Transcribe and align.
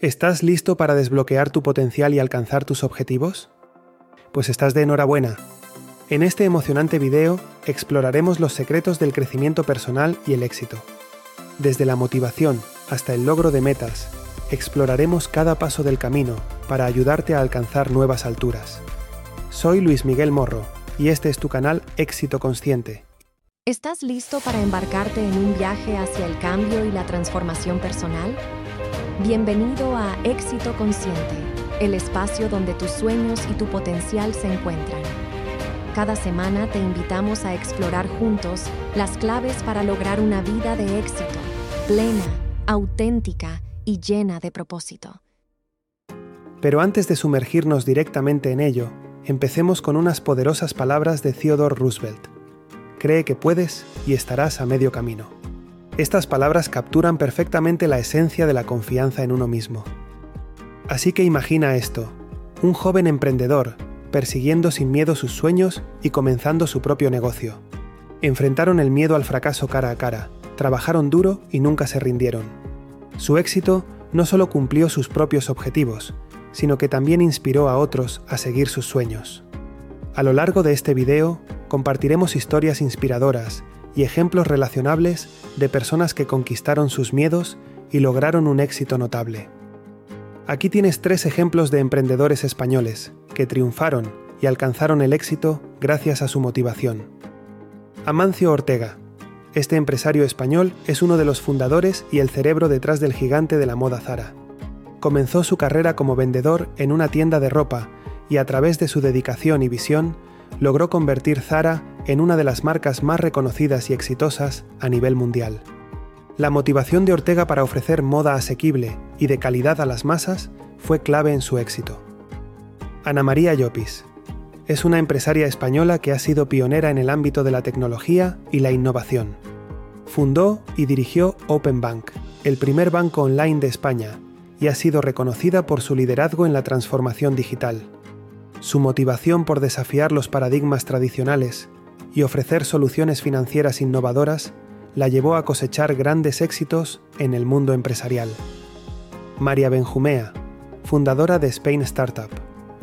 ¿Estás 0.00 0.42
listo 0.42 0.78
para 0.78 0.94
desbloquear 0.94 1.50
tu 1.50 1.62
potencial 1.62 2.14
y 2.14 2.20
alcanzar 2.20 2.64
tus 2.64 2.84
objetivos? 2.84 3.50
Pues 4.32 4.48
estás 4.48 4.72
de 4.72 4.80
enhorabuena. 4.80 5.36
En 6.08 6.22
este 6.22 6.46
emocionante 6.46 6.98
video 6.98 7.38
exploraremos 7.66 8.40
los 8.40 8.54
secretos 8.54 8.98
del 8.98 9.12
crecimiento 9.12 9.62
personal 9.62 10.16
y 10.26 10.32
el 10.32 10.42
éxito. 10.42 10.82
Desde 11.58 11.84
la 11.84 11.96
motivación 11.96 12.62
hasta 12.88 13.12
el 13.12 13.26
logro 13.26 13.50
de 13.50 13.60
metas, 13.60 14.08
exploraremos 14.50 15.28
cada 15.28 15.56
paso 15.56 15.82
del 15.82 15.98
camino 15.98 16.36
para 16.66 16.86
ayudarte 16.86 17.34
a 17.34 17.42
alcanzar 17.42 17.90
nuevas 17.90 18.24
alturas. 18.24 18.80
Soy 19.50 19.82
Luis 19.82 20.06
Miguel 20.06 20.30
Morro 20.30 20.64
y 20.98 21.10
este 21.10 21.28
es 21.28 21.36
tu 21.36 21.50
canal 21.50 21.82
Éxito 21.98 22.38
Consciente. 22.38 23.04
¿Estás 23.66 24.02
listo 24.02 24.40
para 24.40 24.62
embarcarte 24.62 25.22
en 25.22 25.36
un 25.36 25.58
viaje 25.58 25.98
hacia 25.98 26.24
el 26.24 26.38
cambio 26.38 26.86
y 26.86 26.90
la 26.90 27.04
transformación 27.04 27.80
personal? 27.80 28.34
Bienvenido 29.22 29.96
a 29.96 30.16
Éxito 30.24 30.74
Consciente, 30.78 31.36
el 31.78 31.92
espacio 31.92 32.48
donde 32.48 32.72
tus 32.72 32.90
sueños 32.90 33.38
y 33.50 33.52
tu 33.52 33.66
potencial 33.66 34.32
se 34.32 34.50
encuentran. 34.50 35.02
Cada 35.94 36.16
semana 36.16 36.70
te 36.70 36.78
invitamos 36.78 37.44
a 37.44 37.54
explorar 37.54 38.08
juntos 38.08 38.64
las 38.96 39.18
claves 39.18 39.62
para 39.62 39.82
lograr 39.82 40.20
una 40.20 40.40
vida 40.40 40.74
de 40.74 40.98
éxito, 40.98 41.38
plena, 41.86 42.24
auténtica 42.66 43.62
y 43.84 44.00
llena 44.00 44.40
de 44.40 44.50
propósito. 44.50 45.20
Pero 46.62 46.80
antes 46.80 47.06
de 47.06 47.16
sumergirnos 47.16 47.84
directamente 47.84 48.52
en 48.52 48.60
ello, 48.60 48.90
empecemos 49.26 49.82
con 49.82 49.96
unas 49.96 50.22
poderosas 50.22 50.72
palabras 50.72 51.22
de 51.22 51.34
Theodore 51.34 51.74
Roosevelt. 51.74 52.28
Cree 52.98 53.24
que 53.24 53.34
puedes 53.34 53.84
y 54.06 54.14
estarás 54.14 54.62
a 54.62 54.66
medio 54.66 54.90
camino. 54.90 55.39
Estas 56.00 56.26
palabras 56.26 56.70
capturan 56.70 57.18
perfectamente 57.18 57.86
la 57.86 57.98
esencia 57.98 58.46
de 58.46 58.54
la 58.54 58.64
confianza 58.64 59.22
en 59.22 59.32
uno 59.32 59.46
mismo. 59.46 59.84
Así 60.88 61.12
que 61.12 61.24
imagina 61.24 61.76
esto, 61.76 62.10
un 62.62 62.72
joven 62.72 63.06
emprendedor 63.06 63.76
persiguiendo 64.10 64.70
sin 64.70 64.90
miedo 64.90 65.14
sus 65.14 65.32
sueños 65.32 65.82
y 66.02 66.08
comenzando 66.08 66.66
su 66.66 66.80
propio 66.80 67.10
negocio. 67.10 67.60
Enfrentaron 68.22 68.80
el 68.80 68.90
miedo 68.90 69.14
al 69.14 69.24
fracaso 69.24 69.68
cara 69.68 69.90
a 69.90 69.96
cara, 69.96 70.30
trabajaron 70.56 71.10
duro 71.10 71.42
y 71.50 71.60
nunca 71.60 71.86
se 71.86 72.00
rindieron. 72.00 72.44
Su 73.18 73.36
éxito 73.36 73.84
no 74.14 74.24
solo 74.24 74.48
cumplió 74.48 74.88
sus 74.88 75.10
propios 75.10 75.50
objetivos, 75.50 76.14
sino 76.52 76.78
que 76.78 76.88
también 76.88 77.20
inspiró 77.20 77.68
a 77.68 77.76
otros 77.76 78.22
a 78.26 78.38
seguir 78.38 78.68
sus 78.68 78.86
sueños. 78.86 79.44
A 80.14 80.22
lo 80.22 80.32
largo 80.32 80.62
de 80.62 80.72
este 80.72 80.94
video 80.94 81.42
compartiremos 81.68 82.36
historias 82.36 82.80
inspiradoras 82.80 83.64
y 83.94 84.02
ejemplos 84.02 84.46
relacionables 84.46 85.28
de 85.56 85.68
personas 85.68 86.14
que 86.14 86.26
conquistaron 86.26 86.90
sus 86.90 87.12
miedos 87.12 87.58
y 87.90 88.00
lograron 88.00 88.46
un 88.46 88.60
éxito 88.60 88.98
notable. 88.98 89.48
Aquí 90.46 90.68
tienes 90.68 91.00
tres 91.00 91.26
ejemplos 91.26 91.70
de 91.70 91.78
emprendedores 91.78 92.44
españoles 92.44 93.12
que 93.34 93.46
triunfaron 93.46 94.12
y 94.40 94.46
alcanzaron 94.46 95.02
el 95.02 95.12
éxito 95.12 95.60
gracias 95.80 96.22
a 96.22 96.28
su 96.28 96.40
motivación. 96.40 97.08
Amancio 98.06 98.50
Ortega. 98.50 98.96
Este 99.54 99.76
empresario 99.76 100.24
español 100.24 100.72
es 100.86 101.02
uno 101.02 101.16
de 101.16 101.24
los 101.24 101.40
fundadores 101.40 102.04
y 102.10 102.18
el 102.20 102.30
cerebro 102.30 102.68
detrás 102.68 103.00
del 103.00 103.12
gigante 103.12 103.58
de 103.58 103.66
la 103.66 103.76
moda 103.76 104.00
Zara. 104.00 104.34
Comenzó 105.00 105.44
su 105.44 105.56
carrera 105.56 105.96
como 105.96 106.16
vendedor 106.16 106.68
en 106.76 106.92
una 106.92 107.08
tienda 107.08 107.40
de 107.40 107.48
ropa 107.48 107.88
y 108.28 108.36
a 108.36 108.44
través 108.44 108.78
de 108.78 108.88
su 108.88 109.00
dedicación 109.00 109.62
y 109.62 109.68
visión 109.68 110.16
logró 110.60 110.90
convertir 110.90 111.40
Zara 111.40 111.82
en 112.10 112.20
una 112.20 112.36
de 112.36 112.42
las 112.42 112.64
marcas 112.64 113.04
más 113.04 113.20
reconocidas 113.20 113.88
y 113.88 113.92
exitosas 113.92 114.64
a 114.80 114.88
nivel 114.88 115.14
mundial. 115.14 115.62
La 116.36 116.50
motivación 116.50 117.04
de 117.04 117.12
Ortega 117.12 117.46
para 117.46 117.62
ofrecer 117.62 118.02
moda 118.02 118.34
asequible 118.34 118.98
y 119.20 119.28
de 119.28 119.38
calidad 119.38 119.80
a 119.80 119.86
las 119.86 120.04
masas 120.04 120.50
fue 120.76 121.02
clave 121.02 121.32
en 121.32 121.40
su 121.40 121.58
éxito. 121.58 122.02
Ana 123.04 123.22
María 123.22 123.54
Llopis 123.54 124.04
es 124.66 124.84
una 124.84 124.98
empresaria 124.98 125.46
española 125.46 126.00
que 126.00 126.10
ha 126.10 126.18
sido 126.18 126.48
pionera 126.48 126.90
en 126.90 126.98
el 126.98 127.10
ámbito 127.10 127.44
de 127.44 127.52
la 127.52 127.62
tecnología 127.62 128.38
y 128.50 128.58
la 128.58 128.72
innovación. 128.72 129.36
Fundó 130.06 130.60
y 130.76 130.86
dirigió 130.86 131.36
Open 131.46 131.80
Bank, 131.80 132.10
el 132.42 132.56
primer 132.56 132.90
banco 132.90 133.22
online 133.22 133.60
de 133.60 133.68
España, 133.68 134.18
y 134.58 134.66
ha 134.66 134.74
sido 134.74 135.00
reconocida 135.00 135.64
por 135.64 135.80
su 135.80 135.94
liderazgo 135.94 136.44
en 136.44 136.54
la 136.54 136.64
transformación 136.64 137.36
digital. 137.36 137.82
Su 138.58 138.80
motivación 138.80 139.44
por 139.44 139.60
desafiar 139.60 140.10
los 140.10 140.28
paradigmas 140.28 140.84
tradicionales 140.84 141.68
y 142.14 142.22
ofrecer 142.22 142.64
soluciones 142.64 143.22
financieras 143.22 143.80
innovadoras 143.80 144.52
la 144.94 145.08
llevó 145.08 145.36
a 145.36 145.44
cosechar 145.44 145.94
grandes 145.94 146.40
éxitos 146.40 147.00
en 147.18 147.34
el 147.34 147.46
mundo 147.46 147.72
empresarial. 147.72 148.28
María 149.38 149.68
Benjumea, 149.68 150.32
fundadora 150.84 151.38
de 151.38 151.46
Spain 151.48 151.82
Startup, 151.82 152.30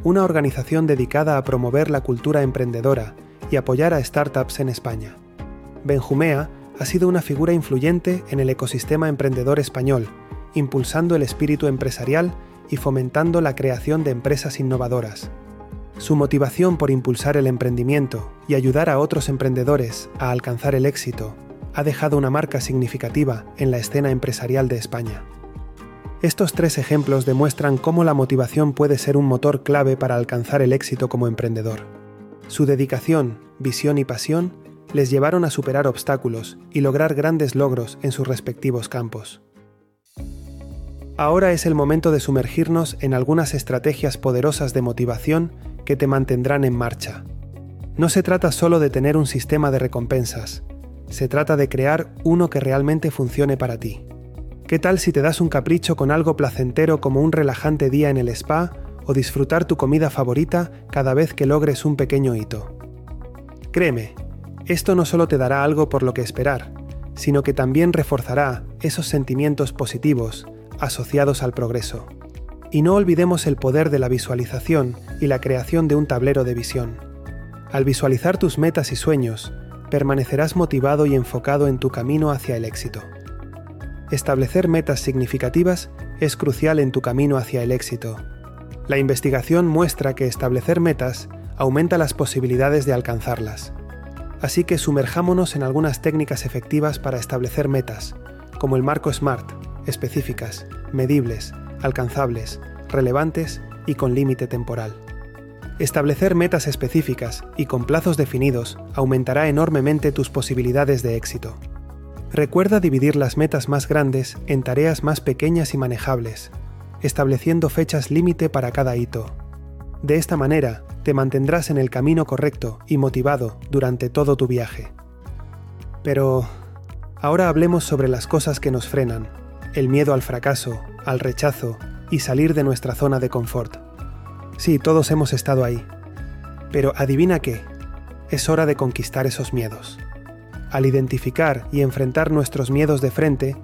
una 0.04 0.24
organización 0.24 0.88
dedicada 0.88 1.38
a 1.38 1.44
promover 1.44 1.90
la 1.90 2.02
cultura 2.02 2.42
emprendedora 2.42 3.16
y 3.52 3.58
apoyar 3.58 3.94
a 3.94 4.04
startups 4.04 4.60
en 4.60 4.70
España. 4.70 5.18
Benjumea 5.84 6.50
ha 6.80 6.86
sido 6.86 7.08
una 7.08 7.22
figura 7.22 7.54
influyente 7.54 8.24
en 8.30 8.40
el 8.40 8.50
ecosistema 8.50 9.10
emprendedor 9.10 9.60
español, 9.60 10.08
impulsando 10.54 11.16
el 11.16 11.24
espíritu 11.24 11.68
empresarial 11.68 12.34
y 12.70 12.78
fomentando 12.78 13.42
la 13.42 13.56
creación 13.56 14.04
de 14.04 14.12
empresas 14.12 14.60
innovadoras. 14.60 15.30
Su 15.98 16.16
motivación 16.16 16.78
por 16.78 16.92
impulsar 16.92 17.38
el 17.38 17.48
emprendimiento 17.48 18.32
y 18.48 18.54
ayudar 18.54 18.90
a 18.90 19.00
otros 19.00 19.30
emprendedores 19.30 20.10
a 20.20 20.30
alcanzar 20.30 20.76
el 20.76 20.86
éxito 20.86 21.36
ha 21.74 21.84
dejado 21.84 22.18
una 22.18 22.30
marca 22.30 22.62
significativa 22.62 23.46
en 23.58 23.72
la 23.72 23.78
escena 23.78 24.12
empresarial 24.12 24.68
de 24.68 24.78
España. 24.78 25.24
Estos 26.22 26.54
tres 26.54 26.78
ejemplos 26.78 27.26
demuestran 27.26 27.78
cómo 27.78 28.04
la 28.04 28.14
motivación 28.14 28.74
puede 28.74 28.98
ser 28.98 29.18
un 29.18 29.26
motor 29.26 29.64
clave 29.64 29.98
para 29.98 30.16
alcanzar 30.16 30.62
el 30.62 30.74
éxito 30.74 31.10
como 31.10 31.28
emprendedor. 31.28 31.86
Su 32.48 32.66
dedicación, 32.66 33.40
visión 33.60 33.98
y 33.98 34.06
pasión 34.06 34.54
les 34.94 35.10
llevaron 35.10 35.46
a 35.46 35.52
superar 35.52 35.88
obstáculos 35.88 36.58
y 36.72 36.82
lograr 36.82 37.14
grandes 37.16 37.56
logros 37.56 37.98
en 38.02 38.12
sus 38.12 38.28
respectivos 38.28 38.88
campos. 38.88 39.42
Ahora 41.20 41.52
es 41.52 41.66
el 41.66 41.74
momento 41.74 42.12
de 42.12 42.20
sumergirnos 42.20 42.96
en 43.00 43.16
algunas 43.16 43.56
estrategias 43.56 44.20
poderosas 44.20 44.76
de 44.76 44.84
motivación 44.84 45.52
que 45.84 45.96
te 45.96 46.06
mantendrán 46.06 46.64
en 46.64 46.76
marcha. 46.76 47.24
No 47.96 48.08
se 48.10 48.22
trata 48.22 48.52
solo 48.52 48.80
de 48.80 48.92
tener 48.92 49.18
un 49.18 49.26
sistema 49.26 49.72
de 49.72 49.80
recompensas, 49.80 50.62
se 51.10 51.28
trata 51.28 51.58
de 51.58 51.70
crear 51.70 52.14
uno 52.24 52.52
que 52.52 52.60
realmente 52.60 53.10
funcione 53.10 53.58
para 53.58 53.80
ti. 53.80 54.06
¿Qué 54.68 54.78
tal 54.78 55.00
si 55.00 55.12
te 55.12 55.24
das 55.24 55.42
un 55.42 55.50
capricho 55.50 55.96
con 55.96 56.12
algo 56.12 56.36
placentero 56.36 57.02
como 57.02 57.22
un 57.22 57.32
relajante 57.32 57.90
día 57.90 58.12
en 58.12 58.18
el 58.18 58.30
spa 58.30 58.74
o 59.08 59.14
disfrutar 59.14 59.66
tu 59.66 59.76
comida 59.76 60.12
favorita 60.12 60.70
cada 60.92 61.16
vez 61.16 61.34
que 61.34 61.48
logres 61.48 61.84
un 61.84 61.96
pequeño 61.96 62.36
hito? 62.36 62.78
Créeme, 63.72 64.14
esto 64.68 64.94
no 64.94 65.04
solo 65.04 65.28
te 65.28 65.40
dará 65.40 65.64
algo 65.64 65.90
por 65.90 66.04
lo 66.04 66.14
que 66.14 66.22
esperar, 66.22 66.74
sino 67.16 67.42
que 67.42 67.54
también 67.54 67.92
reforzará 67.92 68.66
esos 68.82 69.08
sentimientos 69.08 69.74
positivos 69.74 70.46
asociados 70.80 71.44
al 71.44 71.54
progreso. 71.54 72.08
Y 72.72 72.82
no 72.82 72.96
olvidemos 72.96 73.48
el 73.48 73.56
poder 73.56 73.90
de 73.90 74.00
la 74.00 74.10
visualización 74.10 74.96
y 75.22 75.28
la 75.28 75.40
creación 75.40 75.88
de 75.88 75.96
un 75.96 76.06
tablero 76.06 76.44
de 76.44 76.54
visión. 76.54 76.98
Al 77.72 77.86
visualizar 77.86 78.38
tus 78.38 78.58
metas 78.58 78.92
y 78.92 78.96
sueños, 78.96 79.54
permanecerás 79.90 80.56
motivado 80.56 81.06
y 81.06 81.16
enfocado 81.16 81.68
en 81.68 81.80
tu 81.80 81.90
camino 81.90 82.32
hacia 82.32 82.58
el 82.58 82.66
éxito. 82.66 83.02
Establecer 84.12 84.68
metas 84.68 85.00
significativas 85.00 85.90
es 86.20 86.38
crucial 86.38 86.80
en 86.80 86.92
tu 86.92 87.02
camino 87.02 87.38
hacia 87.38 87.62
el 87.64 87.72
éxito. 87.72 88.16
La 88.88 88.98
investigación 88.98 89.68
muestra 89.68 90.16
que 90.16 90.28
establecer 90.28 90.80
metas 90.80 91.28
aumenta 91.58 91.98
las 91.98 92.14
posibilidades 92.14 92.86
de 92.86 92.94
alcanzarlas. 92.94 93.74
Así 94.42 94.64
que 94.64 94.78
sumerjámonos 94.78 95.56
en 95.56 95.64
algunas 95.64 96.02
técnicas 96.02 96.46
efectivas 96.46 97.00
para 97.00 97.18
establecer 97.18 97.68
metas, 97.68 98.16
como 98.60 98.76
el 98.76 98.84
marco 98.84 99.12
SMART, 99.12 99.52
específicas, 99.88 100.68
medibles, 100.92 101.54
alcanzables, 101.82 102.60
relevantes 102.90 103.62
y 103.86 103.96
con 103.96 104.14
límite 104.14 104.48
temporal. 104.48 104.96
Establecer 105.80 106.34
metas 106.36 106.68
específicas 106.68 107.44
y 107.56 107.68
con 107.68 107.86
plazos 107.86 108.18
definidos 108.18 108.78
aumentará 108.94 109.48
enormemente 109.48 110.12
tus 110.12 110.30
posibilidades 110.30 111.04
de 111.04 111.16
éxito. 111.16 111.56
Recuerda 112.32 112.80
dividir 112.80 113.16
las 113.16 113.38
metas 113.38 113.70
más 113.70 113.88
grandes 113.88 114.38
en 114.48 114.64
tareas 114.64 115.04
más 115.04 115.22
pequeñas 115.22 115.74
y 115.74 115.78
manejables, 115.78 116.52
estableciendo 117.02 117.70
fechas 117.70 118.12
límite 118.12 118.50
para 118.50 118.72
cada 118.72 118.96
hito. 118.96 119.28
De 120.02 120.16
esta 120.16 120.36
manera, 120.36 120.84
te 121.04 121.14
mantendrás 121.14 121.70
en 121.70 121.78
el 121.78 121.90
camino 121.90 122.26
correcto 122.26 122.80
y 122.88 122.98
motivado 122.98 123.60
durante 123.70 124.10
todo 124.10 124.36
tu 124.36 124.48
viaje. 124.48 124.92
Pero, 126.04 126.48
ahora 127.16 127.50
hablemos 127.50 127.84
sobre 127.84 128.08
las 128.08 128.28
cosas 128.28 128.60
que 128.60 128.72
nos 128.72 128.88
frenan, 128.88 129.30
el 129.78 129.90
miedo 129.90 130.16
al 130.16 130.24
fracaso, 130.24 130.82
al 131.06 131.20
rechazo 131.20 131.78
y 132.10 132.18
salir 132.18 132.56
de 132.56 132.64
nuestra 132.64 132.96
zona 132.96 133.20
de 133.20 133.30
confort. 133.30 133.78
Sí, 134.58 134.80
todos 134.80 135.12
hemos 135.12 135.34
estado 135.34 135.64
ahí. 135.64 135.86
Pero 136.72 136.94
adivina 136.96 137.38
qué, 137.40 137.62
es 138.32 138.50
hora 138.50 138.66
de 138.66 138.76
conquistar 138.76 139.28
esos 139.28 139.54
miedos. 139.54 140.00
Al 140.72 140.88
identificar 140.88 141.68
y 141.72 141.82
enfrentar 141.82 142.32
nuestros 142.32 142.72
miedos 142.72 143.02
de 143.02 143.12
frente, 143.12 143.56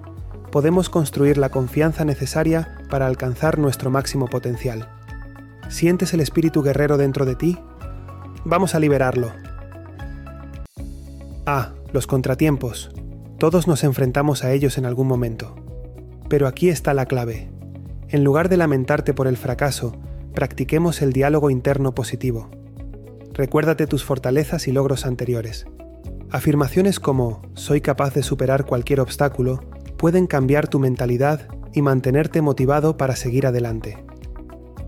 podemos 0.52 0.88
construir 0.88 1.36
la 1.36 1.48
confianza 1.48 2.04
necesaria 2.04 2.78
para 2.88 3.08
alcanzar 3.08 3.58
nuestro 3.58 3.90
máximo 3.90 4.28
potencial. 4.28 4.88
¿Sientes 5.68 6.14
el 6.14 6.20
espíritu 6.20 6.62
guerrero 6.62 6.96
dentro 6.96 7.24
de 7.24 7.34
ti? 7.34 7.58
Vamos 8.44 8.76
a 8.76 8.78
liberarlo. 8.78 9.32
Ah, 11.44 11.72
los 11.92 12.06
contratiempos. 12.06 12.92
Todos 13.38 13.66
nos 13.66 13.82
enfrentamos 13.82 14.44
a 14.44 14.52
ellos 14.52 14.78
en 14.78 14.86
algún 14.86 15.08
momento. 15.08 15.63
Pero 16.34 16.48
aquí 16.48 16.68
está 16.68 16.94
la 16.94 17.06
clave. 17.06 17.48
En 18.08 18.24
lugar 18.24 18.48
de 18.48 18.56
lamentarte 18.56 19.14
por 19.14 19.28
el 19.28 19.36
fracaso, 19.36 19.92
practiquemos 20.34 21.00
el 21.00 21.12
diálogo 21.12 21.48
interno 21.48 21.94
positivo. 21.94 22.50
Recuérdate 23.34 23.86
tus 23.86 24.02
fortalezas 24.02 24.66
y 24.66 24.72
logros 24.72 25.06
anteriores. 25.06 25.64
Afirmaciones 26.32 26.98
como 26.98 27.40
soy 27.54 27.80
capaz 27.80 28.14
de 28.14 28.24
superar 28.24 28.64
cualquier 28.64 28.98
obstáculo 28.98 29.60
pueden 29.96 30.26
cambiar 30.26 30.66
tu 30.66 30.80
mentalidad 30.80 31.46
y 31.72 31.82
mantenerte 31.82 32.42
motivado 32.42 32.96
para 32.96 33.14
seguir 33.14 33.46
adelante. 33.46 34.04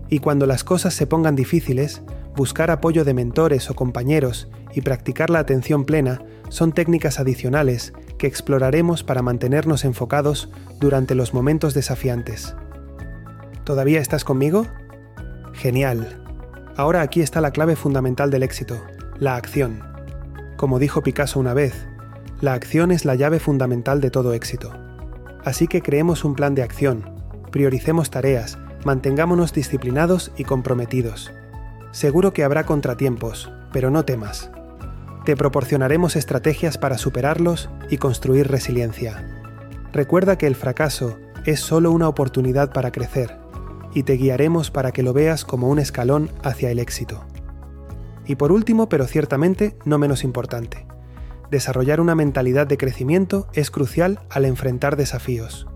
Y 0.09 0.19
cuando 0.19 0.47
las 0.47 0.65
cosas 0.65 0.93
se 0.95 1.07
pongan 1.07 1.37
difíciles, 1.37 2.01
buscar 2.35 2.71
apoyo 2.71 3.05
de 3.05 3.13
mentores 3.13 3.69
o 3.69 3.73
compañeros 3.73 4.49
y 4.73 4.81
practicar 4.81 5.29
la 5.29 5.39
atención 5.39 5.85
plena 5.85 6.25
son 6.49 6.73
técnicas 6.73 7.21
adicionales 7.21 7.93
que 8.17 8.27
exploraremos 8.27 9.03
para 9.03 9.21
mantenernos 9.21 9.85
enfocados 9.85 10.49
durante 10.79 11.15
los 11.15 11.33
momentos 11.33 11.73
desafiantes. 11.73 12.55
¿Todavía 13.63 13.99
estás 13.99 14.23
conmigo? 14.23 14.65
Genial. 15.53 16.23
Ahora 16.75 17.01
aquí 17.01 17.21
está 17.21 17.41
la 17.41 17.51
clave 17.51 17.75
fundamental 17.75 18.29
del 18.31 18.43
éxito, 18.43 18.81
la 19.19 19.35
acción. 19.35 19.83
Como 20.55 20.79
dijo 20.79 21.03
Picasso 21.03 21.39
una 21.39 21.53
vez, 21.53 21.87
la 22.39 22.53
acción 22.53 22.91
es 22.91 23.05
la 23.05 23.15
llave 23.15 23.39
fundamental 23.39 23.99
de 23.99 24.11
todo 24.11 24.33
éxito. 24.33 24.71
Así 25.43 25.67
que 25.67 25.81
creemos 25.81 26.23
un 26.23 26.35
plan 26.35 26.55
de 26.55 26.63
acción, 26.63 27.15
prioricemos 27.51 28.11
tareas, 28.11 28.57
mantengámonos 28.85 29.53
disciplinados 29.53 30.31
y 30.37 30.43
comprometidos. 30.43 31.31
Seguro 31.91 32.33
que 32.33 32.43
habrá 32.43 32.65
contratiempos, 32.65 33.51
pero 33.73 33.89
no 33.89 34.05
temas. 34.05 34.51
Te 35.27 35.35
proporcionaremos 35.35 36.15
estrategias 36.15 36.77
para 36.77 36.97
superarlos 36.97 37.69
y 37.89 37.97
construir 37.97 38.47
resiliencia. 38.47 39.27
Recuerda 39.91 40.37
que 40.37 40.47
el 40.47 40.55
fracaso 40.55 41.19
es 41.43 41.59
solo 41.59 41.91
una 41.91 42.07
oportunidad 42.07 42.71
para 42.71 42.93
crecer 42.93 43.37
y 43.93 44.03
te 44.03 44.13
guiaremos 44.13 44.71
para 44.71 44.93
que 44.93 45.03
lo 45.03 45.11
veas 45.11 45.43
como 45.43 45.67
un 45.67 45.79
escalón 45.79 46.31
hacia 46.43 46.71
el 46.71 46.79
éxito. 46.79 47.25
Y 48.25 48.35
por 48.35 48.53
último, 48.53 48.87
pero 48.87 49.05
ciertamente 49.05 49.75
no 49.83 49.97
menos 49.97 50.23
importante, 50.23 50.87
desarrollar 51.51 51.99
una 51.99 52.15
mentalidad 52.15 52.65
de 52.65 52.77
crecimiento 52.77 53.49
es 53.51 53.69
crucial 53.69 54.21
al 54.29 54.45
enfrentar 54.45 54.95
desafíos. 54.95 55.67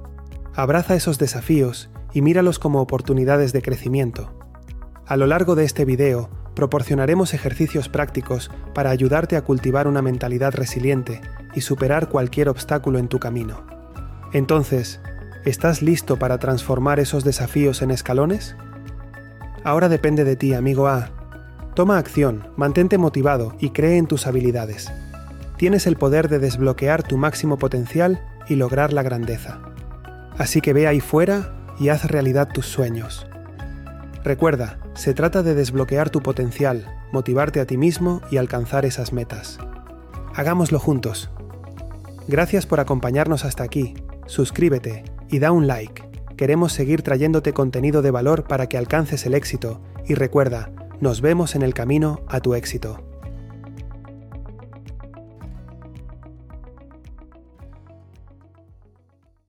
Abraza 0.56 0.96
esos 0.96 1.20
desafíos 1.20 1.90
y 2.14 2.22
míralos 2.22 2.58
como 2.58 2.80
oportunidades 2.80 3.52
de 3.52 3.62
crecimiento. 3.62 4.32
A 5.06 5.18
lo 5.18 5.28
largo 5.28 5.56
de 5.56 5.66
este 5.66 5.84
video, 5.84 6.30
proporcionaremos 6.56 7.34
ejercicios 7.34 7.90
prácticos 7.90 8.52
para 8.74 8.90
ayudarte 8.90 9.36
a 9.36 9.42
cultivar 9.42 9.88
una 9.88 10.02
mentalidad 10.02 10.54
resiliente 10.54 11.22
y 11.54 11.62
superar 11.62 12.10
cualquier 12.10 12.50
obstáculo 12.50 13.00
en 13.00 13.08
tu 13.08 13.20
camino. 13.20 13.66
Entonces, 14.34 15.02
¿Estás 15.46 15.82
listo 15.82 16.18
para 16.18 16.38
transformar 16.38 17.00
esos 17.00 17.24
desafíos 17.24 17.82
en 17.82 17.90
escalones? 17.90 18.56
Ahora 19.64 19.90
depende 19.90 20.24
de 20.24 20.36
ti, 20.36 20.54
amigo 20.54 20.88
A. 20.88 21.10
Toma 21.74 21.98
acción, 21.98 22.48
mantente 22.58 23.00
motivado 23.00 23.56
y 23.60 23.72
cree 23.72 23.98
en 23.98 24.06
tus 24.06 24.28
habilidades. 24.28 24.92
Tienes 25.58 25.88
el 25.88 25.96
poder 25.96 26.30
de 26.30 26.38
desbloquear 26.38 27.02
tu 27.02 27.18
máximo 27.18 27.58
potencial 27.58 28.22
y 28.48 28.56
lograr 28.56 28.94
la 28.94 29.02
grandeza. 29.02 29.62
Así 30.38 30.62
que 30.62 30.74
ve 30.74 30.86
ahí 30.86 31.00
fuera 31.00 31.56
y 31.80 31.90
haz 31.90 32.06
realidad 32.06 32.50
tus 32.54 32.68
sueños. 32.68 33.26
Recuerda, 34.24 34.78
se 34.94 35.14
trata 35.14 35.44
de 35.44 35.56
desbloquear 35.56 36.10
tu 36.10 36.22
potencial, 36.22 36.86
motivarte 37.12 37.60
a 37.60 37.66
ti 37.66 37.78
mismo 37.78 38.22
y 38.30 38.38
alcanzar 38.38 38.86
esas 38.86 39.14
metas. 39.14 39.58
Hagámoslo 40.36 40.80
juntos. 40.80 41.30
Gracias 42.28 42.66
por 42.66 42.80
acompañarnos 42.80 43.46
hasta 43.46 43.64
aquí. 43.64 43.94
Suscríbete 44.26 45.04
y 45.30 45.40
da 45.40 45.52
un 45.52 45.68
like. 45.68 46.04
Queremos 46.38 46.74
seguir 46.74 47.02
trayéndote 47.02 47.54
contenido 47.54 48.02
de 48.02 48.12
valor 48.12 48.46
para 48.46 48.68
que 48.68 48.78
alcances 48.78 49.26
el 49.26 49.34
éxito 49.34 49.82
y 50.08 50.16
recuerda, 50.16 50.72
nos 51.00 51.22
vemos 51.22 51.56
en 51.56 51.62
el 51.62 51.74
camino 51.74 52.22
a 52.28 52.40
tu 52.40 52.54
éxito. 52.54 53.11